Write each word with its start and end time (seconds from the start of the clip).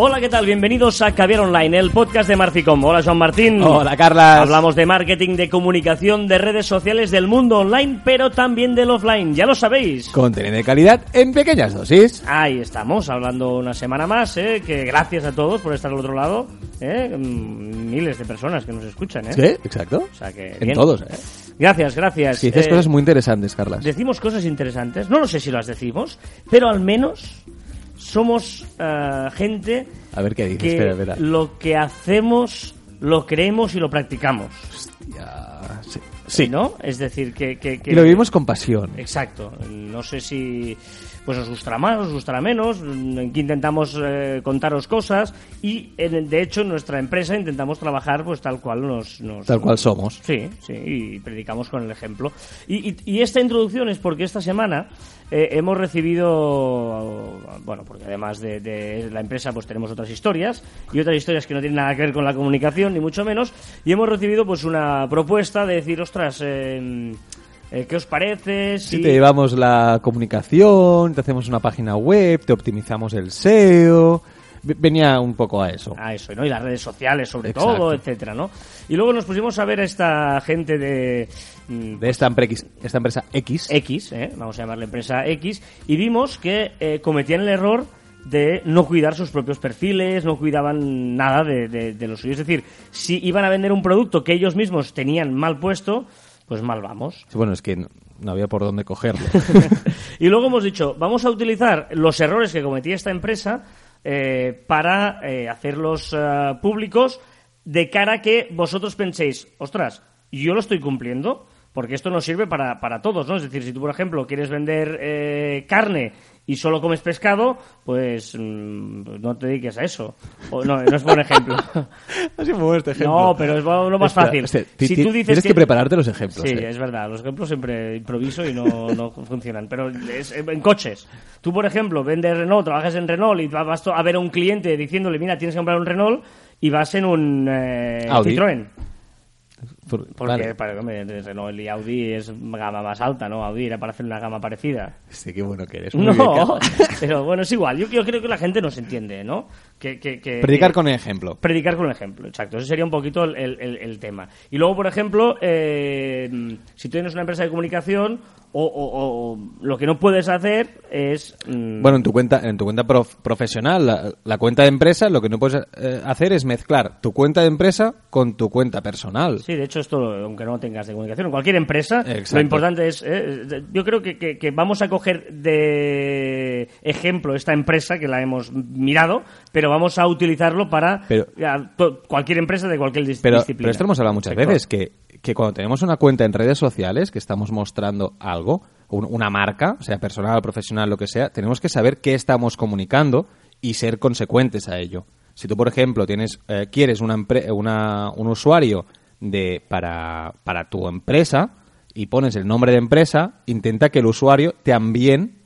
Hola, 0.00 0.20
¿qué 0.20 0.28
tal? 0.28 0.46
Bienvenidos 0.46 1.02
a 1.02 1.12
Caviar 1.12 1.40
Online, 1.40 1.76
el 1.76 1.90
podcast 1.90 2.28
de 2.28 2.36
Marficom. 2.36 2.84
Hola, 2.84 3.02
Joan 3.02 3.18
Martín. 3.18 3.60
Hola, 3.60 3.96
Carlas. 3.96 4.42
Hablamos 4.42 4.76
de 4.76 4.86
marketing, 4.86 5.34
de 5.34 5.48
comunicación, 5.48 6.28
de 6.28 6.38
redes 6.38 6.66
sociales, 6.66 7.10
del 7.10 7.26
mundo 7.26 7.58
online, 7.58 8.00
pero 8.04 8.30
también 8.30 8.76
del 8.76 8.90
offline. 8.92 9.34
Ya 9.34 9.44
lo 9.44 9.56
sabéis. 9.56 10.08
Contenido 10.10 10.54
de 10.54 10.62
calidad 10.62 11.00
en 11.12 11.32
pequeñas 11.32 11.74
dosis. 11.74 12.22
Ahí 12.28 12.60
estamos, 12.60 13.08
hablando 13.10 13.56
una 13.56 13.74
semana 13.74 14.06
más, 14.06 14.36
¿eh? 14.36 14.62
que 14.64 14.84
gracias 14.84 15.24
a 15.24 15.32
todos 15.32 15.60
por 15.62 15.74
estar 15.74 15.90
al 15.90 15.98
otro 15.98 16.14
lado. 16.14 16.46
¿eh? 16.80 17.16
Mm, 17.18 17.90
Miles 17.90 18.18
de 18.18 18.24
personas 18.24 18.64
que 18.64 18.72
nos 18.72 18.84
escuchan. 18.84 19.26
¿eh? 19.26 19.32
Sí, 19.32 19.42
exacto. 19.64 20.06
O 20.12 20.14
sea 20.14 20.32
que, 20.32 20.52
en 20.52 20.60
bien. 20.60 20.74
todos, 20.74 21.02
¿eh? 21.02 21.06
Gracias, 21.58 21.96
gracias. 21.96 22.38
Si 22.38 22.46
dices 22.46 22.66
Eh, 22.66 22.70
cosas 22.70 22.86
muy 22.86 23.00
interesantes, 23.00 23.56
Carlas. 23.56 23.82
Decimos 23.82 24.20
cosas 24.20 24.44
interesantes, 24.44 25.10
no 25.10 25.18
lo 25.18 25.26
sé 25.26 25.40
si 25.40 25.50
las 25.50 25.66
decimos, 25.66 26.20
pero 26.48 26.68
al 26.68 26.78
menos 26.78 27.42
somos 28.08 28.66
eh, 28.78 29.28
gente 29.34 29.86
A 30.14 30.22
ver 30.22 30.34
qué 30.34 30.44
dices. 30.46 30.58
que 30.62 30.68
Espera, 30.70 30.92
espera. 30.92 31.16
lo 31.18 31.58
que 31.58 31.76
hacemos 31.76 32.74
lo 33.00 33.24
creemos 33.26 33.74
y 33.74 33.78
lo 33.80 33.88
practicamos. 33.88 34.48
Sí. 35.82 36.00
Sí. 36.26 36.48
¿No? 36.48 36.74
Es 36.82 36.98
decir, 36.98 37.32
que... 37.32 37.58
que- 37.58 37.78
que- 37.80 37.92
Y 37.92 37.94
lo 37.94 38.02
vivimos 38.02 38.30
con 38.30 38.44
pasión. 38.44 38.90
Exacto. 38.98 39.52
No 39.70 40.02
sé 40.02 40.20
si 40.20 40.76
pues 41.28 41.36
os 41.36 41.48
gustará 41.50 41.76
más, 41.76 41.98
os 41.98 42.10
gustará 42.10 42.40
menos. 42.40 42.78
Aquí 42.80 43.40
intentamos 43.40 43.94
eh, 44.02 44.40
contaros 44.42 44.88
cosas 44.88 45.34
y 45.60 45.90
en- 45.98 46.26
de 46.30 46.40
hecho 46.40 46.62
en 46.62 46.70
nuestra 46.70 46.98
empresa 46.98 47.36
intentamos 47.36 47.78
trabajar 47.78 48.24
pues 48.24 48.40
tal 48.40 48.60
cual 48.62 48.80
nos... 48.80 49.20
nos 49.20 49.44
Tal 49.44 49.60
cual 49.60 49.76
somos. 49.76 50.20
Sí, 50.22 50.48
sí, 50.60 50.72
y 50.72 51.20
predicamos 51.20 51.68
con 51.68 51.82
el 51.82 51.90
ejemplo. 51.90 52.32
Y, 52.66 52.88
y- 52.88 52.96
y 53.04 53.20
esta 53.20 53.42
introducción 53.42 53.90
es 53.90 53.98
porque 53.98 54.24
esta 54.24 54.40
semana 54.40 54.88
eh, 55.30 55.48
hemos 55.52 55.76
recibido, 55.76 57.38
bueno, 57.66 57.84
porque 57.84 58.04
además 58.06 58.40
de, 58.40 58.60
de 58.60 59.10
la 59.10 59.20
empresa 59.20 59.52
pues 59.52 59.66
tenemos 59.66 59.90
otras 59.90 60.08
historias 60.08 60.64
y 60.94 61.00
otras 61.00 61.14
historias 61.14 61.46
que 61.46 61.52
no 61.52 61.60
tienen 61.60 61.76
nada 61.76 61.94
que 61.94 62.00
ver 62.00 62.14
con 62.14 62.24
la 62.24 62.32
comunicación, 62.32 62.94
ni 62.94 63.00
mucho 63.00 63.22
menos, 63.22 63.52
y 63.84 63.92
hemos 63.92 64.08
recibido 64.08 64.46
pues 64.46 64.64
una 64.64 65.06
propuesta 65.10 65.66
de 65.66 65.74
decir, 65.74 66.00
ostras, 66.00 66.40
eh, 66.42 67.12
eh, 67.70 67.86
¿qué 67.88 67.96
os 67.96 68.06
parece? 68.06 68.78
Si 68.78 69.00
te 69.00 69.12
llevamos 69.12 69.52
la 69.52 70.00
comunicación, 70.02 71.14
te 71.14 71.20
hacemos 71.20 71.48
una 71.48 71.60
página 71.60 71.96
web, 71.96 72.44
te 72.44 72.52
optimizamos 72.52 73.12
el 73.14 73.30
SEO. 73.30 74.22
Venía 74.62 75.20
un 75.20 75.34
poco 75.34 75.62
a 75.62 75.70
eso. 75.70 75.94
a 75.96 76.14
eso, 76.14 76.34
¿no? 76.34 76.44
Y 76.44 76.48
las 76.48 76.60
redes 76.60 76.80
sociales, 76.80 77.28
sobre 77.28 77.50
Exacto. 77.50 77.76
todo, 77.76 77.94
etcétera, 77.94 78.34
¿no? 78.34 78.50
Y 78.88 78.96
luego 78.96 79.12
nos 79.12 79.24
pusimos 79.24 79.56
a 79.60 79.64
ver 79.64 79.80
a 79.80 79.84
esta 79.84 80.40
gente 80.40 80.78
de... 80.78 81.28
mm, 81.68 81.98
De 82.00 82.08
esta, 82.10 82.26
empresa, 82.26 82.66
esta 82.82 82.98
empresa 82.98 83.24
X. 83.32 83.68
X, 83.70 84.12
¿eh? 84.12 84.32
vamos 84.36 84.58
a 84.58 84.62
llamarle 84.62 84.86
empresa 84.86 85.24
X, 85.26 85.62
y 85.86 85.96
vimos 85.96 86.38
que 86.38 86.72
eh, 86.80 87.00
cometían 87.00 87.42
el 87.42 87.48
error 87.48 87.86
de 88.24 88.60
no 88.64 88.84
cuidar 88.84 89.14
sus 89.14 89.30
propios 89.30 89.58
perfiles, 89.60 90.24
no 90.24 90.36
cuidaban 90.36 91.16
nada 91.16 91.44
de, 91.44 91.68
de, 91.68 91.94
de 91.94 92.08
lo 92.08 92.16
suyo. 92.16 92.32
Es 92.32 92.38
decir, 92.38 92.64
si 92.90 93.24
iban 93.24 93.44
a 93.44 93.48
vender 93.50 93.70
un 93.72 93.80
producto 93.80 94.24
que 94.24 94.32
ellos 94.32 94.56
mismos 94.56 94.92
tenían 94.92 95.32
mal 95.34 95.60
puesto, 95.60 96.04
pues 96.48 96.62
mal 96.62 96.80
vamos. 96.80 97.26
Bueno, 97.34 97.52
es 97.52 97.62
que 97.62 97.76
no, 97.76 97.88
no 98.20 98.32
había 98.32 98.48
por 98.48 98.62
dónde 98.62 98.84
cogerlo. 98.84 99.26
y 100.18 100.28
luego 100.28 100.46
hemos 100.46 100.64
dicho, 100.64 100.96
vamos 100.98 101.24
a 101.24 101.30
utilizar 101.30 101.88
los 101.92 102.18
errores 102.20 102.52
que 102.52 102.62
cometía 102.62 102.94
esta 102.94 103.10
empresa 103.10 103.64
eh, 104.02 104.64
para 104.66 105.20
eh, 105.22 105.48
hacerlos 105.48 106.14
eh, 106.16 106.54
públicos 106.62 107.20
de 107.64 107.90
cara 107.90 108.14
a 108.14 108.22
que 108.22 108.48
vosotros 108.50 108.96
penséis, 108.96 109.46
ostras, 109.58 110.02
yo 110.32 110.54
lo 110.54 110.60
estoy 110.60 110.80
cumpliendo, 110.80 111.46
porque 111.72 111.94
esto 111.94 112.10
nos 112.10 112.24
sirve 112.24 112.46
para, 112.46 112.80
para 112.80 113.02
todos, 113.02 113.28
¿no? 113.28 113.36
Es 113.36 113.42
decir, 113.42 113.62
si 113.62 113.72
tú, 113.72 113.80
por 113.80 113.90
ejemplo, 113.90 114.26
quieres 114.26 114.50
vender 114.50 114.98
eh, 115.00 115.66
carne 115.68 116.12
y 116.48 116.56
solo 116.56 116.80
comes 116.80 117.02
pescado, 117.02 117.58
pues 117.84 118.34
mm, 118.34 119.20
no 119.20 119.36
te 119.36 119.48
dediques 119.48 119.76
a 119.76 119.84
eso. 119.84 120.14
O, 120.50 120.64
no, 120.64 120.82
no 120.82 120.96
es 120.96 121.04
buen 121.04 121.20
ejemplo. 121.20 121.54
Así 122.38 122.54
fue 122.54 122.78
este 122.78 122.92
ejemplo. 122.92 123.20
No, 123.20 123.36
pero 123.36 123.58
es 123.58 123.64
lo 123.64 123.98
más 123.98 124.12
Espera, 124.16 124.26
fácil. 124.42 124.66
ti- 124.78 124.86
si 124.88 124.96
tú 124.96 125.12
dices 125.12 125.26
tienes 125.26 125.44
que, 125.44 125.54
prepararte 125.54 125.94
los 125.94 126.08
ejemplos. 126.08 126.48
Sí, 126.48 126.54
eh. 126.54 126.70
es 126.70 126.78
verdad. 126.78 127.10
Los 127.10 127.20
ejemplos 127.20 127.48
siempre 127.48 127.96
improviso 127.96 128.46
y 128.46 128.54
no, 128.54 128.88
no 128.88 129.10
funcionan. 129.10 129.68
Pero 129.68 129.90
es 129.90 130.32
en 130.32 130.60
coches. 130.60 131.06
Tú, 131.42 131.52
por 131.52 131.66
ejemplo, 131.66 132.02
vendes 132.02 132.34
Renault, 132.34 132.64
trabajas 132.64 132.94
en 132.94 133.06
Renault 133.06 133.42
y 133.42 133.46
vas 133.46 133.86
a 133.86 134.02
ver 134.02 134.16
a 134.16 134.18
un 134.18 134.30
cliente 134.30 134.74
diciéndole, 134.78 135.18
mira, 135.18 135.36
tienes 135.36 135.54
que 135.54 135.58
comprar 135.58 135.78
un 135.78 135.84
Renault 135.84 136.24
y 136.62 136.70
vas 136.70 136.94
en 136.94 137.04
un 137.04 137.46
eh. 137.46 138.08
Citroën. 138.10 138.66
Por- 139.88 140.06
Porque 140.14 140.32
vale. 140.32 140.54
para, 140.54 140.78
hombre, 140.78 141.04
Renault 141.04 141.58
y 141.58 141.68
Audi 141.68 142.12
es 142.12 142.32
gama 142.38 142.82
más 142.82 143.00
alta, 143.00 143.28
¿no? 143.28 143.44
Audi 143.44 143.66
era 143.66 143.78
para 143.78 143.90
hacer 143.90 144.06
una 144.06 144.20
gama 144.20 144.40
parecida. 144.40 144.96
Sí, 145.08 145.32
qué 145.32 145.42
bueno 145.42 145.66
que 145.66 145.78
eres. 145.78 145.94
Muy 145.94 146.06
No, 146.14 146.58
pero 147.00 147.24
bueno, 147.24 147.42
es 147.42 147.52
igual. 147.52 147.78
Yo, 147.78 147.88
yo 147.88 148.04
creo 148.04 148.20
que 148.20 148.28
la 148.28 148.38
gente 148.38 148.60
nos 148.60 148.76
entiende, 148.78 149.24
¿no? 149.24 149.48
Que, 149.78 150.00
que, 150.00 150.20
que- 150.20 150.40
Predicar 150.40 150.72
con 150.72 150.88
ejemplo. 150.88 151.36
Predicar 151.36 151.76
con 151.76 151.88
ejemplo, 151.90 152.26
exacto. 152.26 152.56
Ese 152.58 152.66
sería 152.66 152.84
un 152.84 152.90
poquito 152.90 153.22
el, 153.24 153.36
el- 153.36 153.60
el- 153.60 153.76
el 153.76 153.98
tema. 154.00 154.28
Y 154.50 154.58
luego, 154.58 154.74
por 154.74 154.86
ejemplo, 154.88 155.36
eh, 155.40 156.28
si 156.74 156.88
tienes 156.88 157.12
una 157.12 157.22
empresa 157.22 157.44
de 157.44 157.50
comunicación, 157.50 158.20
o, 158.50 158.64
o- 158.64 159.34
o 159.34 159.38
lo 159.60 159.76
que 159.76 159.84
no 159.86 159.98
puedes 159.98 160.26
hacer 160.28 160.80
es... 160.90 161.36
mm, 161.46 161.82
Bueno, 161.82 161.98
en 161.98 162.02
tu 162.02 162.12
cuenta, 162.12 162.40
en 162.42 162.56
tu 162.56 162.64
cuenta 162.64 162.82
prof- 162.84 163.16
profesional, 163.22 163.86
la, 163.86 164.10
la 164.24 164.38
cuenta 164.38 164.62
de 164.62 164.68
empresa, 164.68 165.10
lo 165.10 165.20
que 165.20 165.28
no 165.28 165.38
puedes 165.38 165.62
eh, 165.76 166.00
hacer 166.04 166.32
es 166.32 166.46
mezclar 166.46 167.00
tu 167.02 167.12
cuenta 167.12 167.42
de 167.42 167.46
empresa 167.48 167.94
con 168.10 168.36
tu 168.38 168.48
cuenta 168.48 168.80
personal. 168.80 169.40
Sí, 169.40 169.54
de 169.54 169.64
hecho, 169.64 169.80
esto, 169.80 169.98
aunque 169.98 170.44
no 170.46 170.58
tengas 170.58 170.86
de 170.86 170.94
comunicación, 170.94 171.26
en 171.26 171.30
cualquier 171.30 171.56
empresa, 171.56 172.00
Exacto. 172.00 172.36
lo 172.36 172.40
importante 172.40 172.88
es. 172.88 173.04
eh, 173.06 173.62
yo 173.72 173.84
creo 173.84 174.00
que, 174.00 174.16
que- 174.16 174.38
que 174.38 174.50
vamos 174.50 174.80
a 174.80 174.88
coger 174.88 175.30
de 175.30 176.68
ejemplo 176.82 177.34
esta 177.34 177.52
empresa 177.52 177.98
que 177.98 178.08
la 178.08 178.22
hemos 178.22 178.50
mirado, 178.52 179.22
pero 179.52 179.67
vamos 179.68 179.98
a 179.98 180.06
utilizarlo 180.06 180.68
para 180.70 181.02
Pero- 181.08 181.26
ya, 181.36 181.72
to- 181.76 182.02
cualquier 182.08 182.38
empresa 182.38 182.68
de 182.68 182.78
cualquier 182.78 183.06
dis- 183.06 183.20
Pero, 183.22 183.36
disciplina. 183.38 183.58
pero 183.66 183.70
esto 183.72 183.84
lo 183.84 183.86
hemos 183.88 183.98
hablado 184.00 184.14
muchas 184.14 184.30
Sector. 184.32 184.46
veces, 184.46 184.66
que, 184.66 184.92
que 185.22 185.34
cuando 185.34 185.54
tenemos 185.54 185.82
una 185.82 185.96
cuenta 185.96 186.24
en 186.24 186.32
redes 186.32 186.58
sociales, 186.58 187.10
que 187.10 187.18
estamos 187.18 187.52
mostrando 187.52 188.14
algo, 188.20 188.62
un- 188.88 189.06
una 189.08 189.30
marca, 189.30 189.76
sea, 189.80 189.98
personal, 189.98 190.40
profesional, 190.42 190.88
lo 190.88 190.96
que 190.96 191.06
sea, 191.06 191.30
tenemos 191.30 191.60
que 191.60 191.68
saber 191.68 191.98
qué 192.00 192.14
estamos 192.14 192.56
comunicando 192.56 193.26
y 193.60 193.74
ser 193.74 193.98
consecuentes 193.98 194.68
a 194.68 194.78
ello. 194.78 195.06
Si 195.34 195.46
tú, 195.48 195.56
por 195.56 195.68
ejemplo, 195.68 196.06
tienes, 196.06 196.40
eh, 196.48 196.66
quieres 196.70 197.00
una 197.00 197.14
una- 197.52 198.10
un 198.16 198.26
usuario 198.28 198.86
de, 199.20 199.62
para, 199.68 200.34
para 200.44 200.68
tu 200.68 200.88
empresa 200.88 201.50
y 201.94 202.06
pones 202.06 202.36
el 202.36 202.46
nombre 202.46 202.72
de 202.72 202.78
empresa, 202.78 203.40
intenta 203.46 203.88
que 203.90 203.98
el 204.00 204.06
usuario 204.06 204.54
también 204.62 205.37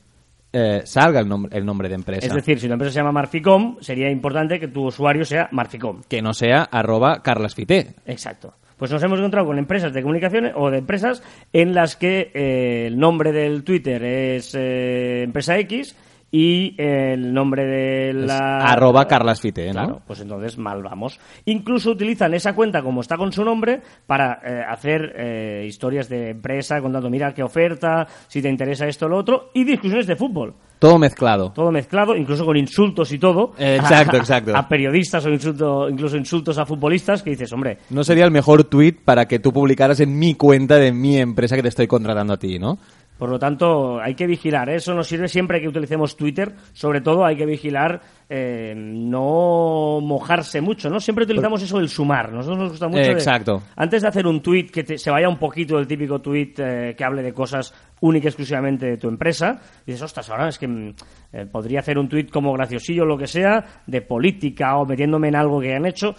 eh, 0.53 0.81
salga 0.85 1.19
el, 1.19 1.27
nombre 1.27 1.57
el 1.57 1.65
nombre 1.65 1.89
de 1.89 1.95
empresa. 1.95 2.27
Es 2.27 2.33
decir, 2.33 2.59
si 2.59 2.67
tu 2.67 2.73
empresa 2.73 2.93
se 2.93 2.99
llama 2.99 3.11
Marficom, 3.11 3.77
sería 3.81 4.09
importante 4.11 4.59
que 4.59 4.67
tu 4.67 4.85
usuario 4.85 5.25
sea 5.25 5.49
Marficom. 5.51 6.01
que 6.07 6.21
no 6.21 6.33
sea 6.33 6.63
arroba 6.63 7.23
carlasfité. 7.23 7.95
Exacto. 8.05 8.53
Pues 8.77 8.91
nos 8.91 9.01
hemos 9.01 9.17
encontrado 9.17 9.47
con 9.47 9.57
empresas 9.57 9.93
de 9.93 10.01
comunicaciones 10.01 10.53
o 10.55 10.69
de 10.69 10.79
empresas 10.79 11.23
en 11.53 11.73
las 11.73 11.95
que 11.95 12.31
eh, 12.33 12.87
el 12.87 12.97
nombre 12.99 13.31
del 13.31 13.63
Twitter 13.63 14.03
es 14.03 14.53
eh, 14.55 15.23
empresa 15.23 15.57
X 15.57 15.95
y 16.35 16.73
el 16.81 17.31
nombre 17.31 17.63
de 17.63 18.09
Es 18.09 18.15
la... 18.25 18.57
arroba 18.65 19.05
carlasfite, 19.07 19.67
¿no? 19.67 19.71
Claro, 19.73 20.01
pues 20.07 20.19
entonces 20.19 20.57
mal 20.57 20.81
vamos. 20.81 21.19
Incluso 21.45 21.91
utilizan 21.91 22.33
esa 22.33 22.55
cuenta 22.55 22.81
como 22.81 23.01
está 23.01 23.17
con 23.17 23.31
su 23.31 23.45
nombre 23.45 23.81
para 24.07 24.39
eh, 24.43 24.63
hacer 24.67 25.13
eh, 25.15 25.65
historias 25.67 26.09
de 26.09 26.31
empresa 26.31 26.81
contando, 26.81 27.07
mira 27.11 27.35
qué 27.35 27.43
oferta, 27.43 28.07
si 28.27 28.41
te 28.41 28.49
interesa 28.49 28.87
esto 28.87 29.05
o 29.05 29.09
lo 29.09 29.17
otro, 29.17 29.51
y 29.53 29.63
discusiones 29.63 30.07
de 30.07 30.15
fútbol. 30.15 30.55
Todo 30.79 30.97
mezclado. 30.97 31.51
Todo 31.53 31.71
mezclado, 31.71 32.15
incluso 32.17 32.45
con 32.45 32.57
insultos 32.57 33.11
y 33.13 33.19
todo. 33.19 33.53
Eh, 33.59 33.75
exacto, 33.79 34.17
A- 34.17 34.19
exacto. 34.19 34.51
A 34.57 34.67
periodistas 34.67 35.23
o 35.27 35.29
insulto, 35.29 35.87
incluso 35.87 36.17
insultos 36.17 36.57
a 36.57 36.65
futbolistas 36.65 37.21
que 37.21 37.29
dices, 37.29 37.53
hombre, 37.53 37.77
No 37.91 38.03
sería 38.03 38.25
el 38.25 38.31
mejor 38.31 38.63
tweet 38.63 38.95
para 39.05 39.25
que 39.27 39.37
tú 39.39 39.53
publicaras 39.53 39.99
en 39.99 40.17
mi 40.17 40.33
cuenta 40.33 40.77
de 40.77 40.91
mi 40.91 41.17
empresa 41.19 41.55
que 41.55 41.61
te 41.61 41.69
estoy 41.69 41.85
contratando 41.87 42.33
a 42.33 42.37
ti, 42.37 42.57
¿no? 42.59 42.79
Por 43.23 43.29
lo 43.29 43.39
tanto, 43.39 44.01
hay 44.01 44.15
que 44.15 44.27
vigilar. 44.27 44.67
¿eh? 44.67 44.75
Eso 44.75 44.93
nos 44.93 45.07
sirve 45.07 45.29
siempre 45.29 45.61
que 45.61 45.69
utilicemos 45.69 46.17
Twitter. 46.17 46.53
Sobre 46.73 46.99
todo, 46.99 47.23
hay 47.23 47.37
que 47.37 47.45
vigilar 47.45 48.01
eh, 48.27 48.73
no 48.75 50.01
mojarse 50.01 50.59
mucho, 50.59 50.89
¿no? 50.89 50.99
Siempre 50.99 51.23
utilizamos 51.23 51.61
eso 51.63 51.77
del 51.77 51.87
sumar. 51.87 52.33
Nosotros 52.33 52.57
nos 52.59 52.69
gusta 52.71 52.89
mucho. 52.89 52.99
Eh, 52.99 53.05
de- 53.05 53.11
exacto. 53.13 53.63
antes 53.77 54.01
de 54.01 54.09
hacer 54.09 54.27
un 54.27 54.41
tweet 54.41 54.65
que 54.65 54.83
te- 54.83 54.97
se 54.97 55.09
vaya 55.09 55.29
un 55.29 55.37
poquito 55.37 55.77
del 55.77 55.87
típico 55.87 56.19
tweet 56.19 56.53
eh, 56.57 56.95
que 56.97 57.03
hable 57.05 57.23
de 57.23 57.31
cosas 57.31 57.73
única 58.01 58.25
y 58.25 58.27
exclusivamente 58.27 58.87
de 58.87 58.97
tu 58.97 59.07
empresa, 59.07 59.57
dices, 59.85 60.01
ostras, 60.01 60.29
ahora 60.29 60.49
es 60.49 60.59
que 60.59 60.67
mm, 60.67 60.93
eh, 61.31 61.45
podría 61.49 61.79
hacer 61.79 61.97
un 61.97 62.09
tweet 62.09 62.27
como 62.27 62.51
graciosillo 62.51 63.03
o 63.03 63.05
lo 63.05 63.17
que 63.17 63.27
sea, 63.27 63.63
de 63.87 64.01
política 64.01 64.75
o 64.75 64.85
metiéndome 64.85 65.29
en 65.29 65.37
algo 65.37 65.61
que 65.61 65.73
han 65.73 65.85
hecho. 65.85 66.13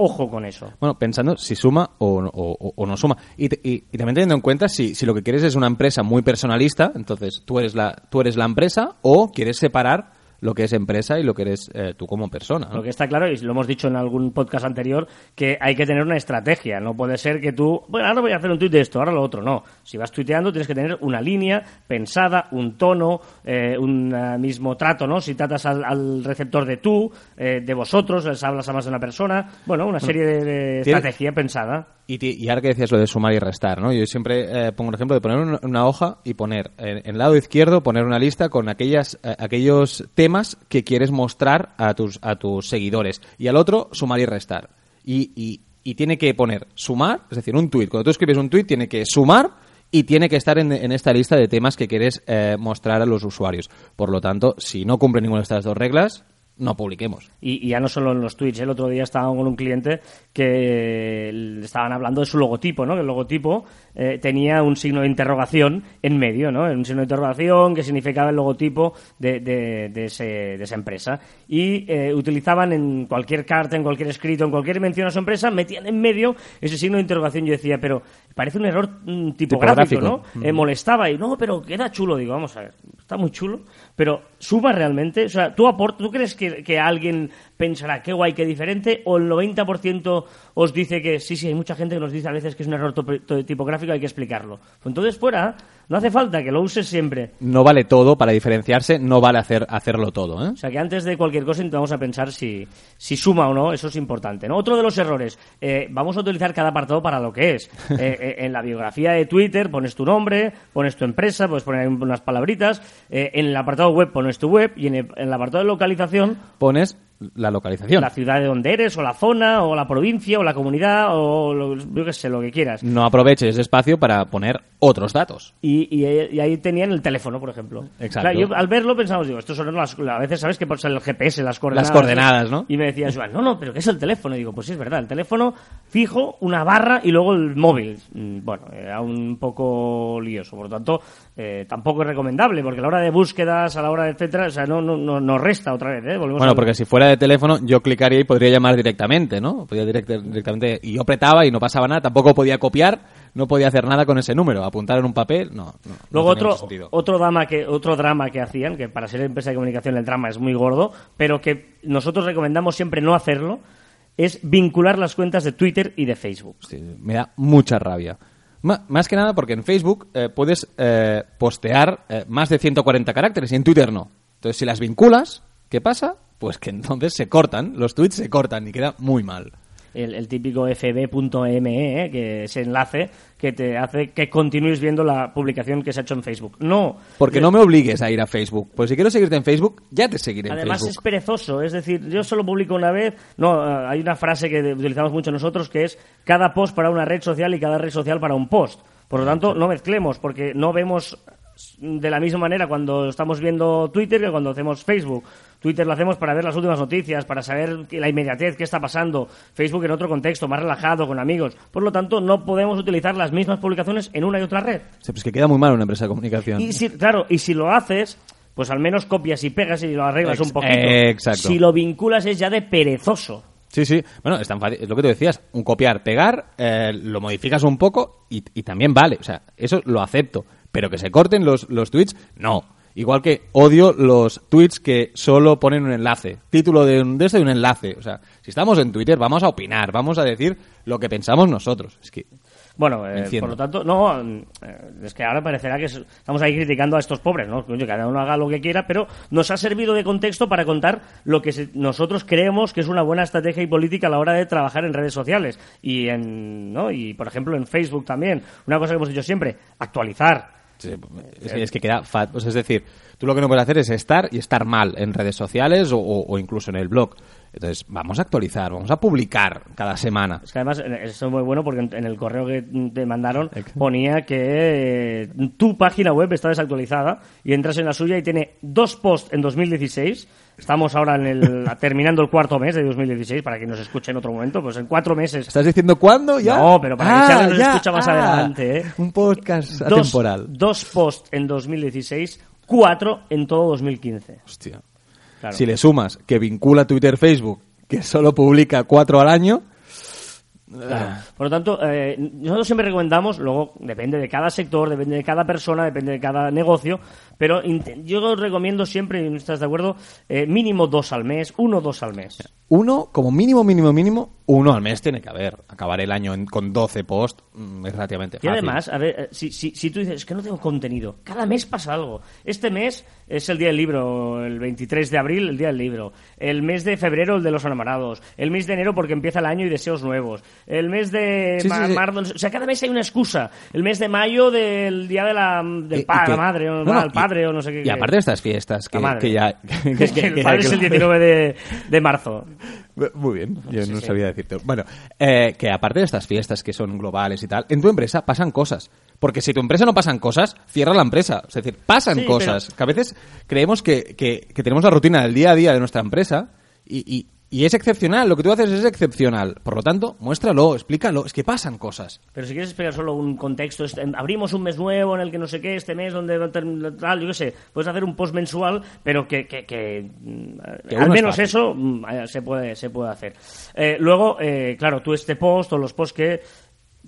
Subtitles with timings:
[0.00, 0.72] Ojo con eso.
[0.80, 3.16] Bueno, pensando si suma o, o- o- no suma.
[3.36, 6.04] Y, y- y también teniendo en cuenta si, si lo que quieres es una empresa
[6.04, 10.64] muy personalista, entonces tú eres la, tú eres la empresa o quieres separar lo que
[10.64, 12.68] es empresa y lo que eres eh, tú como persona.
[12.68, 12.76] ¿no?
[12.76, 15.86] Lo que está claro, y lo hemos dicho en algún podcast anterior, que hay que
[15.86, 16.80] tener una estrategia.
[16.80, 19.12] No puede ser que tú, bueno, ahora voy a hacer un tuit de esto, ahora
[19.12, 19.42] lo otro.
[19.42, 19.62] No.
[19.82, 24.76] Si vas tuiteando, tienes que tener una línea pensada, un tono, eh, un eh, mismo
[24.76, 25.20] trato, ¿no?
[25.20, 28.90] Si tratas al, al receptor de tú, eh, de vosotros, les hablas a más de
[28.90, 29.48] una persona.
[29.66, 31.97] Bueno, una serie de, de estrategia pensada.
[32.10, 33.92] Y, ahora que decías lo de sumar y restar, ¿no?
[33.92, 37.36] Yo siempre eh, pongo un ejemplo de poner una, hoja y poner en, el lado
[37.36, 42.36] izquierdo poner una lista con aquellas eh, aquellos temas que quieres mostrar a tus a
[42.36, 44.70] tus seguidores y al otro sumar y restar.
[45.04, 47.88] Y, y, tiene que poner sumar, es decir, un tweet.
[47.88, 49.50] Cuando tú escribes un tweet tiene que sumar
[49.90, 53.06] y tiene que estar en, en esta lista de temas que quieres eh, mostrar a
[53.06, 53.68] los usuarios.
[53.96, 56.24] Por lo tanto, si no cumple ninguna de estas dos reglas,
[56.58, 57.30] no publiquemos.
[57.40, 58.60] Y, y ya no solo en los tweets.
[58.60, 58.62] ¿eh?
[58.64, 60.00] El otro día estaba con un cliente
[60.32, 62.94] que le estaban hablando de su logotipo, ¿no?
[62.94, 63.64] Que el logotipo
[63.94, 66.64] eh, tenía un signo de interrogación en medio, ¿no?
[66.64, 70.24] Un signo de interrogación que significaba el logotipo de, de- de ese-
[70.58, 71.20] de esa empresa.
[71.48, 75.50] Y eh, utilizaban en cualquier carta, en cualquier escrito, en cualquier mención a su empresa,
[75.50, 77.44] metían en medio ese signo de interrogación.
[77.46, 78.02] Yo decía, pero
[78.34, 80.00] parece un error mm, tipográfico.
[80.34, 80.42] ¿no?
[80.42, 82.16] Eh, molestaba y no, pero queda chulo.
[82.16, 83.60] Digo, vamos a ver, está muy chulo,
[83.96, 85.24] pero suma realmente.
[85.24, 89.02] O sea, ¿tú, aport- ¿tú crees que, que alguien pensará qué guay, qué diferente?
[89.04, 90.24] ¿O el 90%
[90.54, 92.66] os dice que sí, sí, hay mucha gente que nos dice a veces que es
[92.68, 92.94] un error
[93.44, 94.56] tipográfico, hay que explicarlo?
[94.56, 95.54] Pues entonces, fuera,
[95.88, 97.32] no hace falta que lo uses siempre.
[97.40, 100.50] No vale todo para diferenciarse, no vale hacer hacerlo todo, ¿eh?
[100.50, 102.66] O sea que antes de cualquier cosa intentamos a pensar si,
[102.96, 104.48] si suma o no, eso es importante.
[104.48, 104.56] ¿no?
[104.56, 107.70] Otro de los errores, eh, vamos a utilizar cada apartado para lo que es.
[107.98, 111.88] Eh, eh, en la biografía de Twitter pones tu nombre, pones tu empresa, puedes poner
[111.88, 112.80] unas palabritas.
[113.08, 116.38] en el apartado web pones tu web y en el, en el apartado de localización
[116.58, 116.96] Pones
[117.34, 118.00] la localización.
[118.00, 121.52] la ciudad de donde eres, o la zona, o la provincia, o la comunidad, o
[121.52, 122.82] lo, yo qué sé, lo que quieras.
[122.84, 125.54] No aproveches ese espacio para poner otros datos.
[125.60, 127.84] Y, y, y ahí tenían el teléfono, por ejemplo.
[127.98, 128.30] Exacto.
[128.30, 130.92] Claro, yo al verlo pensamos, digo, estos son las, a veces sabes que por ser
[130.92, 131.90] el GPS, las coordenadas.
[131.90, 132.64] coordenadas, ¿no?
[132.68, 134.36] Y me decía Joan, no, no, pero ¿qué es el teléfono?
[134.36, 135.54] Y digo, pues sí, es verdad, el teléfono
[135.88, 137.98] fijo, una barra y luego el móvil.
[138.12, 141.00] Mm, Bueno, era un poco lioso, por lo tanto,
[141.36, 144.46] eh, tampoco es recomendable, porque a la hora de búsquedas, a la hora de etcétera,
[144.46, 146.16] o sea, no, no, no, nos resta otra vez, ¿eh?
[146.16, 149.66] Volvemos Bueno, al- porque si fuera de teléfono, yo clicaría y podría llamar directamente, ¿no?
[149.66, 150.78] Podía direct- directamente.
[150.82, 152.00] Y yo apretaba y no pasaba nada.
[152.00, 153.00] Tampoco podía copiar,
[153.34, 154.64] no podía hacer nada con ese número.
[154.64, 155.64] Apuntar en un papel, no.
[155.64, 159.20] no, no Luego tenía otro, otro, drama que, otro drama que hacían, que para ser
[159.22, 163.60] empresa de comunicación el drama es muy gordo, pero que nosotros recomendamos siempre no hacerlo,
[164.16, 166.56] es vincular las cuentas de Twitter y de Facebook.
[166.68, 168.18] Sí, me da mucha rabia.
[168.62, 173.12] Ma- más que nada porque en Facebook eh, puedes eh, postear eh, más de 140
[173.14, 174.10] caracteres y en Twitter no.
[174.34, 176.16] Entonces, si las vinculas, ¿qué pasa?
[176.38, 179.52] Pues que entonces se cortan, los tweets se cortan y queda muy mal.
[179.94, 182.10] El, el típico fb.me, ¿eh?
[182.10, 186.14] que ese enlace que te hace que continúes viendo la publicación que se ha hecho
[186.14, 186.56] en Facebook.
[186.60, 186.98] No.
[187.16, 188.70] Porque no me obligues a ir a Facebook.
[188.76, 191.02] Pues si quiero seguirte en Facebook, ya te seguiré en Además es Facebook.
[191.02, 193.14] perezoso, es decir, yo solo publico una vez.
[193.38, 197.04] No, eh, hay una frase que utilizamos mucho nosotros que es cada post para una
[197.04, 198.80] red social y cada red social para un post.
[199.08, 201.18] Por lo tanto, no mezclemos, porque no vemos
[201.80, 205.24] de la misma manera cuando estamos viendo Twitter que cuando hacemos Facebook.
[205.60, 209.28] Twitter lo hacemos para ver las últimas noticias, para saber la inmediatez, qué está pasando.
[209.54, 211.56] Facebook en otro contexto, más relajado, con amigos.
[211.70, 214.82] Por lo tanto, no podemos utilizar las mismas publicaciones en una y otra red.
[215.00, 216.60] Sí, pues que queda muy mal una empresa de comunicación.
[216.60, 218.18] Y si, claro, y si lo haces,
[218.54, 220.74] pues al menos copias y pegas y lo arreglas un poquito.
[220.74, 221.48] exacto.
[221.48, 223.44] Si lo vinculas es ya de perezoso.
[223.68, 224.02] Sí, sí.
[224.22, 224.78] Bueno, es tan fácil.
[224.80, 225.42] Es lo que tú decías.
[225.52, 229.18] Un copiar, pegar, eh, lo modificas un poco y, y también vale.
[229.20, 230.46] O sea, eso lo acepto.
[230.72, 232.64] Pero que se corten los, los tweets, no.
[232.98, 236.38] Igual que odio los tweets que solo ponen un enlace.
[236.50, 237.94] Título de un de este y un enlace.
[237.96, 241.48] O sea, si estamos en Twitter, vamos a opinar, vamos a decir lo que pensamos
[241.48, 241.96] nosotros.
[242.02, 242.26] Es que.
[242.76, 244.44] Bueno, eh, por lo tanto, no, eh,
[245.04, 247.64] es que ahora parecerá que es- estamos ahí criticando a estos pobres, ¿no?
[247.64, 251.02] Que cada uno haga lo que quiera, pero nos ha servido de contexto para contar
[251.24, 254.32] lo que se- nosotros creemos que es una buena estrategia y política a la hora
[254.32, 256.90] de trabajar en redes sociales y en, ¿no?
[256.90, 258.42] Y por ejemplo en Facebook también.
[258.66, 260.57] Una cosa que hemos dicho siempre, actualizar.
[260.78, 260.90] Sí,
[261.60, 262.30] es, que, queda fat.
[262.30, 262.84] Pues es decir,
[263.18, 265.98] tú lo que no puedes hacer es estar y estar mal en redes sociales o,
[265.98, 267.14] o- o incluso en el blog.
[267.58, 270.40] Entonces, vamos a actualizar, vamos a publicar cada semana.
[270.44, 272.62] Es que además eh, eso es muy bueno porque en, el correo que
[272.94, 278.16] te mandaron ponía que eh, tu página web está desactualizada y entras en la suya
[278.16, 280.28] y tiene dos posts en 2016.
[280.56, 284.18] Estamos ahora en el, terminando el cuarto mes de 2016 para que nos escuche en
[284.18, 284.62] otro momento.
[284.62, 285.48] Pues en cuatro meses.
[285.48, 286.58] ¿Estás diciendo cuándo ya?
[286.58, 288.84] No, pero para que si alguien nos ya, escucha más adelante, ¿eh?
[288.98, 290.46] Un podcast Dos, atemporal.
[290.48, 294.42] dos posts en 2016, cuatro en todo 2015.
[294.44, 294.80] Hostia.
[295.40, 295.56] Claro.
[295.56, 299.62] Si le sumas que vincula Twitter Facebook, que solo publica cuatro al año,
[300.70, 301.22] Claro.
[301.36, 305.44] Por lo tanto, eh, nosotros siempre recomendamos, luego depende de cada sector, depende de cada
[305.44, 307.00] persona, depende de cada negocio,
[307.38, 309.96] pero yo recomiendo siempre, y no estás de acuerdo,
[310.28, 312.36] eh, mínimo dos al mes, uno o dos al mes.
[312.70, 315.56] Uno, como mínimo, mínimo, mínimo, uno al mes tiene que haber.
[315.68, 318.50] Acabar el año en- con 12 posts mm, es relativamente Y fácil.
[318.50, 321.46] además, a ver, eh, si, si, si tú dices, es que no tengo contenido, cada
[321.46, 322.20] mes pasa algo.
[322.44, 326.12] Este mes es el día del libro, el 23 de abril, el día del libro.
[326.38, 328.22] El mes de febrero, el de los enamorados.
[328.36, 330.42] El mes de enero, porque empieza el año y deseos nuevos.
[330.66, 331.94] El mes de Sí, sí, ma- sí.
[331.94, 333.50] marzo, o sea, cada mes hay una excusa.
[333.72, 336.70] El mes de mayo, del día de la, del Y- pa- y que- la madre,
[336.70, 337.82] o no, no, el padre, y- o no sé qué.
[337.84, 339.58] Y aparte de estas fiestas que, ya...
[339.98, 341.56] Que es que el padre es el 19 de,
[341.88, 342.44] de marzo.
[343.14, 344.06] Muy bien, yo Sí, no sí.
[344.06, 344.56] sabía decirte.
[344.64, 344.84] Bueno,
[345.18, 348.50] eh, que aparte de estas fiestas que son globales y tal, en tu empresa pasan
[348.50, 348.90] cosas.
[349.18, 351.42] Porque si tu empresa no pasan cosas, cierra la empresa.
[351.48, 352.72] Es decir, pasan Sí, cosas.
[352.74, 353.14] Que a veces
[353.46, 356.50] creemos que, que- que tenemos la rutina del día a día de nuestra empresa
[356.84, 358.28] y, y- y es excepcional.
[358.28, 359.56] Lo que tú haces es excepcional.
[359.62, 361.24] Por lo tanto, muéstralo, explícalo.
[361.24, 362.20] Es que pasan cosas.
[362.32, 363.84] Pero si quieres explicar solo un contexto,
[364.16, 366.50] abrimos un mes nuevo en el que no sé qué, este mes donde va a
[366.52, 370.88] ter- tal, yo qué sé, puedes hacer un post mensual, pero que, que, que, mm,
[370.88, 373.34] Que al es menos eso mm, eh, se puede, se puede hacer.
[373.74, 376.40] Eh, luego, eh, claro, tú este post o los posts que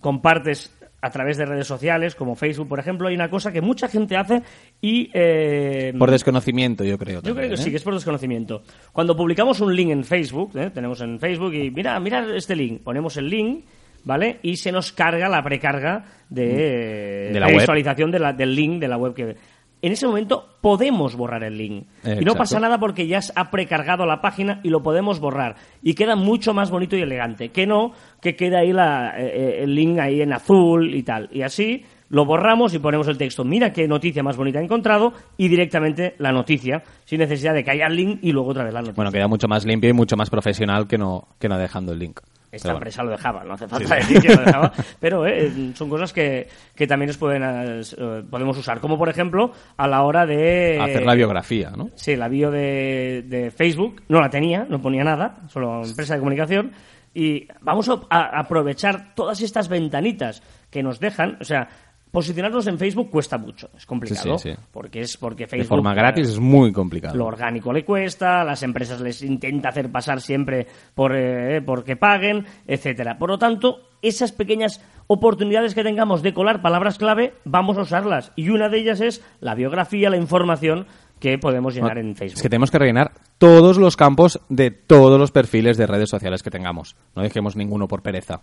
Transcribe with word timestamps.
compartes 0.00 0.72
a 1.02 1.10
través 1.10 1.36
de 1.38 1.46
redes 1.46 1.66
sociales, 1.66 2.14
como 2.14 2.34
Facebook, 2.36 2.68
por 2.68 2.78
ejemplo, 2.78 3.08
hay 3.08 3.14
una 3.14 3.30
cosa 3.30 3.52
que 3.52 3.60
mucha 3.60 3.88
gente 3.88 4.16
hace 4.16 4.42
y... 4.80 5.10
eh, 5.14 5.92
Por 5.98 6.10
desconocimiento, 6.10 6.84
yo 6.84 6.98
creo. 6.98 7.16
yo 7.16 7.22
también, 7.22 7.36
creo 7.46 7.56
que 7.56 7.60
¿eh? 7.60 7.64
sí, 7.64 7.70
que 7.70 7.76
es 7.76 7.82
por 7.82 7.94
desconocimiento. 7.94 8.62
Cuando 8.92 9.16
publicamos 9.16 9.60
un 9.60 9.74
link 9.74 9.90
en 9.90 10.04
Facebook, 10.04 10.52
¿eh? 10.56 10.70
tenemos 10.70 11.00
en 11.00 11.18
Facebook 11.18 11.54
y 11.54 11.70
mira, 11.70 11.98
mira 12.00 12.26
este 12.36 12.54
link, 12.54 12.82
ponemos 12.82 13.16
el 13.16 13.28
link, 13.30 13.64
¿vale? 14.04 14.38
Y 14.42 14.56
se 14.56 14.72
nos 14.72 14.92
carga 14.92 15.28
la 15.28 15.42
precarga 15.42 16.04
de, 16.28 17.30
De 17.32 17.40
la 17.40 17.46
web. 17.48 17.58
visualización 17.58 18.10
de 18.10 18.18
la- 18.18 18.32
del 18.32 18.54
link 18.54 18.80
de 18.80 18.88
la 18.88 18.96
web 18.96 19.14
que 19.14 19.36
en 19.82 19.92
ese 19.92 20.06
momento 20.06 20.46
podemos 20.60 21.16
borrar 21.16 21.42
el 21.44 21.56
link. 21.56 21.86
Eh, 22.04 22.10
y 22.20 22.24
no 22.24 22.32
exacto. 22.32 22.38
pasa 22.38 22.60
nada 22.60 22.78
porque 22.78 23.06
ya 23.06 23.22
se 23.22 23.32
ha 23.36 23.50
precargado 23.50 24.04
la 24.06 24.20
página 24.20 24.60
y 24.62 24.68
lo 24.68 24.82
podemos 24.82 25.20
borrar. 25.20 25.56
Y 25.82 25.94
queda 25.94 26.16
mucho 26.16 26.52
más 26.54 26.70
bonito 26.70 26.96
y 26.96 27.00
elegante. 27.02 27.48
Que 27.50 27.66
no 27.66 27.92
que 28.20 28.36
quede 28.36 28.58
ahí 28.58 28.72
la- 28.72 29.14
eh, 29.18 29.26
eh, 29.34 29.62
el 29.64 29.74
link 29.74 29.98
ahí 29.98 30.20
en 30.20 30.32
azul 30.32 30.94
y 30.94 31.02
tal. 31.02 31.28
Y 31.32 31.42
así 31.42 31.84
lo 32.10 32.24
borramos 32.24 32.74
y 32.74 32.78
ponemos 32.80 33.06
el 33.08 33.16
texto. 33.16 33.44
Mira 33.44 33.72
qué 33.72 33.86
noticia 33.86 34.22
más 34.22 34.36
bonita 34.36 34.60
he 34.60 34.64
encontrado 34.64 35.12
y 35.36 35.48
directamente 35.48 36.14
la 36.18 36.32
noticia, 36.32 36.82
sin 37.04 37.20
necesidad 37.20 37.54
de 37.54 37.62
que 37.64 37.70
haya 37.70 37.86
el 37.86 37.94
link 37.96 38.18
y 38.22 38.32
luego 38.32 38.50
otra 38.50 38.64
vez 38.64 38.74
la 38.74 38.80
noticia. 38.80 38.96
Bueno, 38.96 39.12
queda 39.12 39.28
mucho 39.28 39.46
más 39.48 39.64
limpio 39.64 39.88
y 39.88 39.92
mucho 39.92 40.16
más 40.16 40.28
profesional 40.28 40.86
que 40.88 40.98
no, 40.98 41.28
que 41.38 41.48
no 41.48 41.56
dejando 41.56 41.92
el 41.92 42.00
link. 42.00 42.20
Esta 42.52 42.68
Pero 42.68 42.74
bueno. 42.74 42.76
empresa 42.78 43.02
lo 43.04 43.10
dejaba, 43.10 43.44
no 43.44 43.54
hace 43.54 43.68
falta 43.68 43.94
decir 43.94 44.20
que 44.20 44.34
lo 44.34 44.42
dejaba, 44.42 44.72
pero 44.98 45.24
eh, 45.26 45.72
son 45.74 45.88
cosas 45.88 46.12
que, 46.12 46.48
que 46.74 46.86
también 46.86 47.06
nos 47.06 47.16
pueden, 47.16 47.42
eh, 47.44 47.80
eh, 47.96 48.22
podemos 48.28 48.58
usar, 48.58 48.80
como 48.80 48.98
por 48.98 49.08
ejemplo 49.08 49.52
a 49.76 49.86
la 49.86 50.02
hora 50.02 50.26
de... 50.26 50.78
Hacer 50.80 51.06
la 51.06 51.14
biografía, 51.14 51.70
¿no? 51.76 51.90
Sí, 51.94 52.16
la 52.16 52.26
bio 52.28 52.50
de, 52.50 53.24
de 53.28 53.52
Facebook 53.52 54.02
no 54.08 54.20
la 54.20 54.30
tenía, 54.30 54.66
no 54.68 54.82
ponía 54.82 55.04
nada, 55.04 55.38
solo 55.48 55.84
empresa 55.84 56.14
de 56.14 56.18
comunicación. 56.20 56.72
Y 57.14 57.48
vamos 57.60 57.88
a, 57.88 58.00
a 58.08 58.40
aprovechar 58.40 59.14
todas 59.14 59.40
estas 59.42 59.68
ventanitas 59.68 60.42
que 60.70 60.82
nos 60.82 61.00
dejan. 61.00 61.38
O 61.40 61.44
sea, 61.44 61.68
posicionarnos 62.10 62.66
en 62.66 62.78
Facebook 62.78 63.10
cuesta 63.10 63.38
mucho, 63.38 63.70
es 63.76 63.86
complicado. 63.86 64.38
Sí, 64.38 64.50
sí, 64.50 64.54
sí. 64.54 64.62
Porque 64.72 65.00
es 65.00 65.16
porque 65.16 65.44
De 65.44 65.48
Facebook. 65.48 65.68
forma 65.68 65.94
gratis 65.94 66.28
es 66.28 66.38
muy 66.38 66.72
complicado. 66.72 67.16
Lo 67.16 67.26
orgánico 67.26 67.72
le 67.72 67.84
cuesta, 67.84 68.44
las 68.44 68.62
empresas 68.62 69.00
les 69.00 69.22
intenta 69.22 69.68
hacer 69.68 69.90
pasar 69.90 70.20
siempre 70.20 70.66
por 70.94 71.14
eh, 71.16 71.62
porque 71.62 71.96
paguen, 71.96 72.46
etcétera. 72.66 73.18
Por 73.18 73.30
lo 73.30 73.38
tanto, 73.38 73.80
esas 74.02 74.32
pequeñas 74.32 74.80
oportunidades 75.06 75.74
que 75.74 75.82
tengamos 75.82 76.22
de 76.22 76.32
colar 76.32 76.62
palabras 76.62 76.98
clave, 76.98 77.34
vamos 77.44 77.76
a 77.78 77.82
usarlas. 77.82 78.32
Y 78.36 78.50
una 78.50 78.68
de 78.68 78.78
ellas 78.78 79.00
es 79.00 79.24
la 79.40 79.54
biografía, 79.54 80.10
la 80.10 80.16
información 80.16 80.86
que 81.18 81.38
podemos 81.38 81.74
llenar 81.74 81.98
en 81.98 82.16
Facebook. 82.16 82.36
Es 82.36 82.42
que 82.42 82.48
tenemos 82.48 82.70
que 82.70 82.78
rellenar 82.78 83.12
todos 83.38 83.76
los 83.76 83.96
campos 83.96 84.40
de 84.48 84.70
todos 84.70 85.20
los 85.20 85.30
perfiles 85.30 85.76
de 85.76 85.86
redes 85.86 86.08
sociales 86.08 86.42
que 86.42 86.50
tengamos. 86.50 86.96
No 87.14 87.22
dejemos 87.22 87.56
ninguno 87.56 87.86
por 87.88 88.02
pereza. 88.02 88.40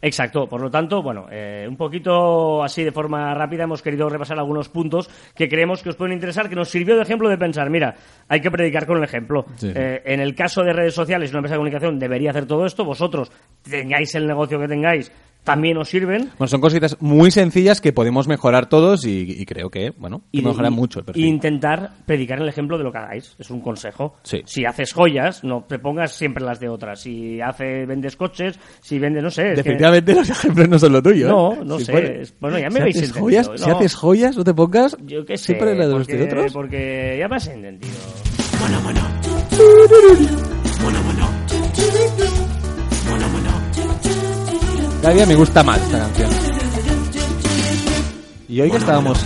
Exacto, 0.00 0.48
por 0.48 0.60
lo 0.60 0.70
tanto, 0.70 1.02
bueno, 1.02 1.26
eh, 1.30 1.66
un 1.68 1.76
poquito 1.76 2.62
así 2.62 2.84
de 2.84 2.92
forma 2.92 3.34
rápida 3.34 3.64
hemos 3.64 3.82
querido 3.82 4.08
repasar 4.08 4.38
algunos 4.38 4.68
puntos 4.68 5.08
que 5.34 5.48
creemos 5.48 5.82
que 5.82 5.90
os 5.90 5.96
pueden 5.96 6.14
interesar, 6.14 6.48
que 6.48 6.54
nos 6.54 6.68
sirvió 6.68 6.96
de 6.96 7.02
ejemplo 7.02 7.28
de 7.28 7.38
pensar, 7.38 7.70
mira, 7.70 7.94
hay 8.28 8.40
que 8.40 8.50
predicar 8.50 8.86
con 8.86 8.98
el 8.98 9.04
ejemplo. 9.04 9.44
Sí. 9.56 9.72
Eh, 9.74 10.02
en 10.04 10.20
el 10.20 10.34
caso 10.34 10.62
de 10.62 10.72
redes 10.72 10.94
sociales, 10.94 11.30
una 11.30 11.38
empresa 11.38 11.54
de 11.54 11.58
comunicación 11.58 11.98
debería 11.98 12.30
hacer 12.30 12.46
todo 12.46 12.66
esto, 12.66 12.84
vosotros 12.84 13.30
tengáis 13.62 14.14
el 14.14 14.26
negocio 14.26 14.58
que 14.58 14.68
tengáis, 14.68 15.12
también 15.44 15.78
os 15.78 15.88
sirven. 15.88 16.28
Bueno, 16.38 16.48
son 16.48 16.60
cositas 16.60 16.96
muy 17.00 17.30
sencillas 17.30 17.80
que 17.80 17.92
podemos 17.92 18.28
mejorar 18.28 18.68
todos 18.68 19.06
y, 19.06 19.20
y 19.40 19.46
creo 19.46 19.70
que, 19.70 19.92
bueno, 19.96 20.22
que 20.32 20.42
mejoran 20.42 20.72
mucho 20.74 20.98
el 20.98 21.06
perfil. 21.06 21.24
y 21.24 21.28
intentar 21.28 21.90
predicar 22.04 22.40
el 22.42 22.48
ejemplo 22.48 22.76
de 22.76 22.84
lo 22.84 22.92
que 22.92 22.98
hagáis. 22.98 23.34
Es 23.38 23.50
un 23.50 23.60
consejo. 23.60 24.16
Sí. 24.24 24.42
Si 24.44 24.66
haces 24.66 24.92
joyas, 24.92 25.42
no 25.44 25.64
te 25.66 25.78
pongas 25.78 26.12
siempre 26.12 26.44
las 26.44 26.60
de 26.60 26.68
otras. 26.68 27.00
Si 27.00 27.40
hace, 27.40 27.86
vendes 27.86 28.16
coches, 28.16 28.58
si 28.82 28.98
vendes, 28.98 29.22
no 29.22 29.30
sé. 29.30 29.42
es 29.44 29.48
que- 29.50 29.56
Definitivamente 29.62 30.14
los 30.14 30.28
ejemplos 30.28 30.68
no 30.68 30.78
son 30.78 30.92
lo 30.92 31.02
tuyo. 31.02 31.26
¿eh? 31.26 31.30
No, 31.30 31.64
no 31.64 31.78
Si 31.78 31.86
sé, 31.86 32.20
es- 32.22 32.34
bueno, 32.38 32.58
ya 32.58 32.66
me 32.66 32.72
si 32.72 32.78
habéis 32.80 32.96
haces 32.96 33.08
entendido, 33.08 33.42
joyas, 33.44 33.48
no. 33.60 33.64
Si 33.66 33.70
haces 33.70 33.94
joyas, 33.94 34.36
no 34.36 34.44
te 34.44 34.54
pongas 34.54 34.96
Yo 35.06 35.24
qué 35.24 35.38
sé. 35.38 35.44
siempre 35.44 35.74
la 35.74 35.86
de 35.86 35.92
los 35.94 36.08
otros. 36.08 36.52
Porque 36.52 37.16
ya 37.18 37.28
me 37.28 37.36
has 37.36 37.46
entendido. 37.48 37.94
Cada 45.00 45.14
día 45.14 45.26
me 45.26 45.34
gusta 45.36 45.62
más 45.62 45.80
esta 45.80 45.98
canción. 45.98 46.30
Y 48.48 48.60
hoy 48.60 48.70
que 48.70 48.76
estábamos... 48.78 49.18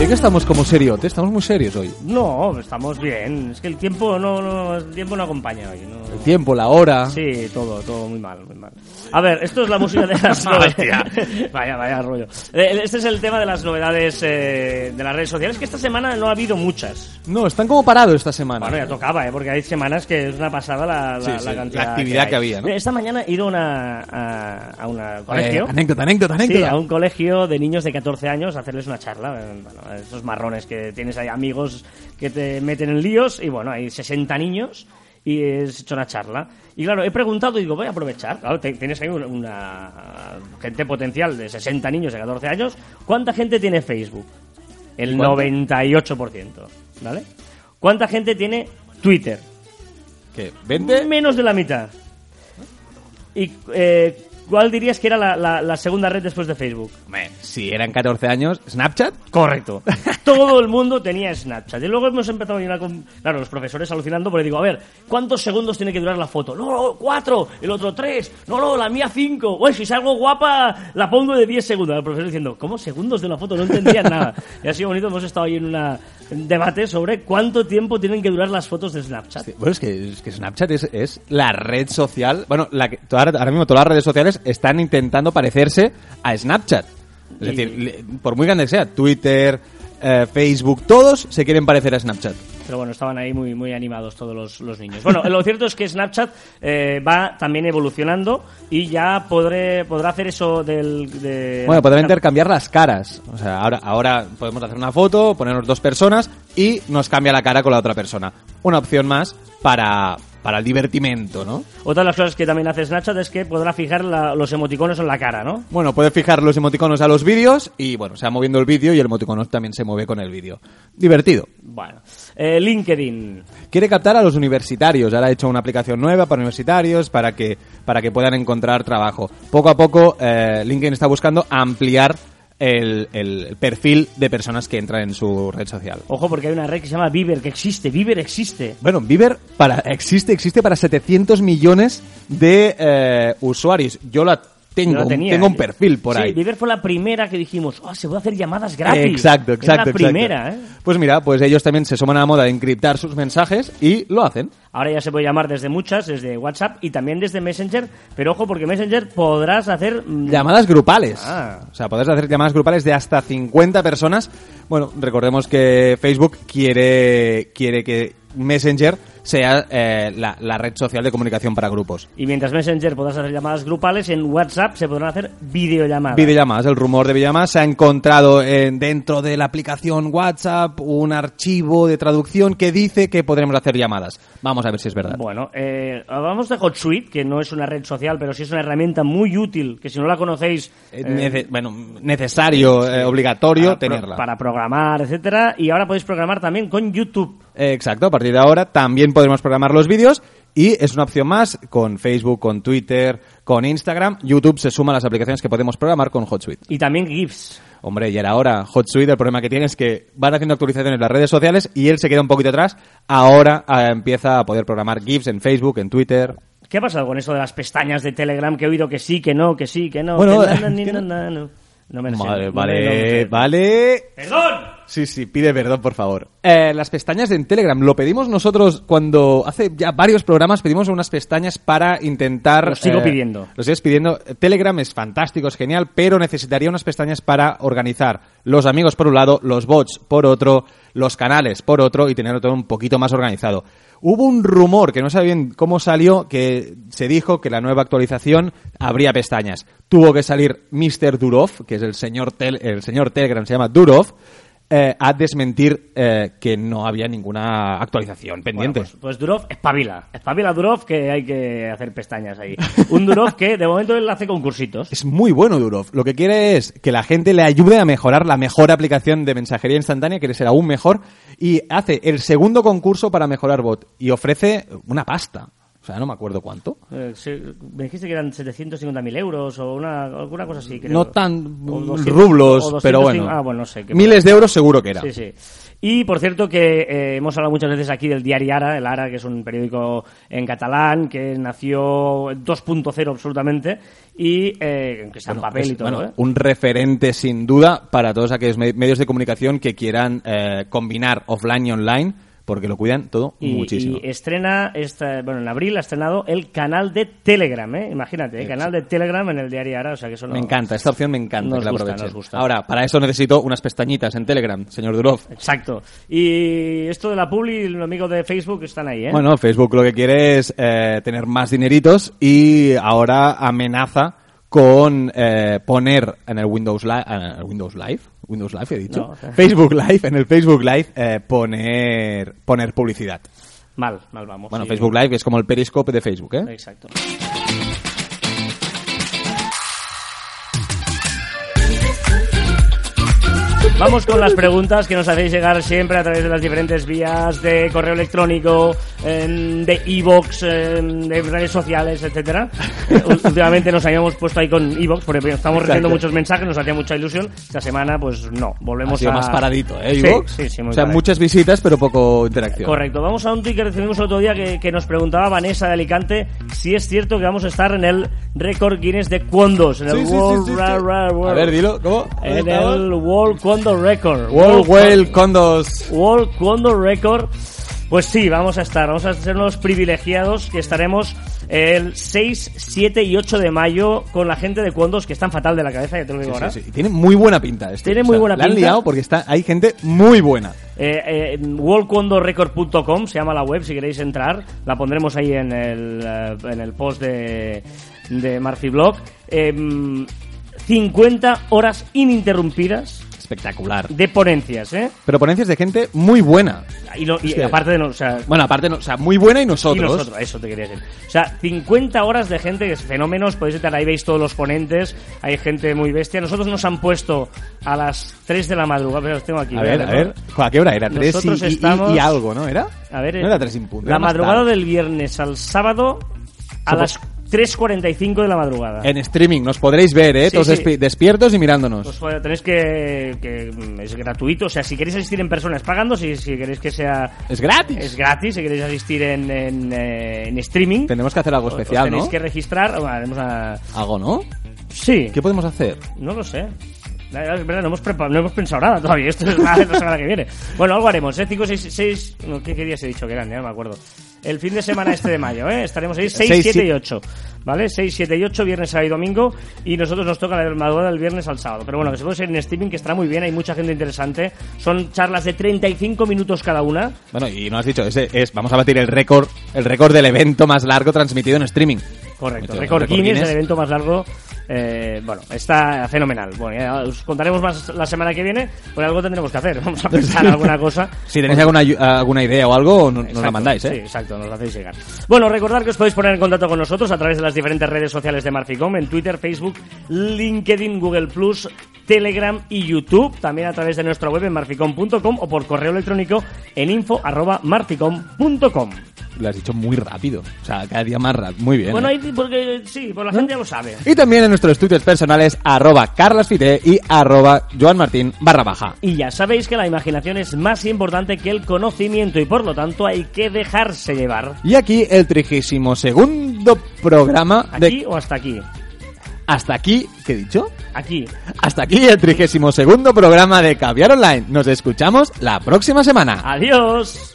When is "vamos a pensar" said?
479.64-480.26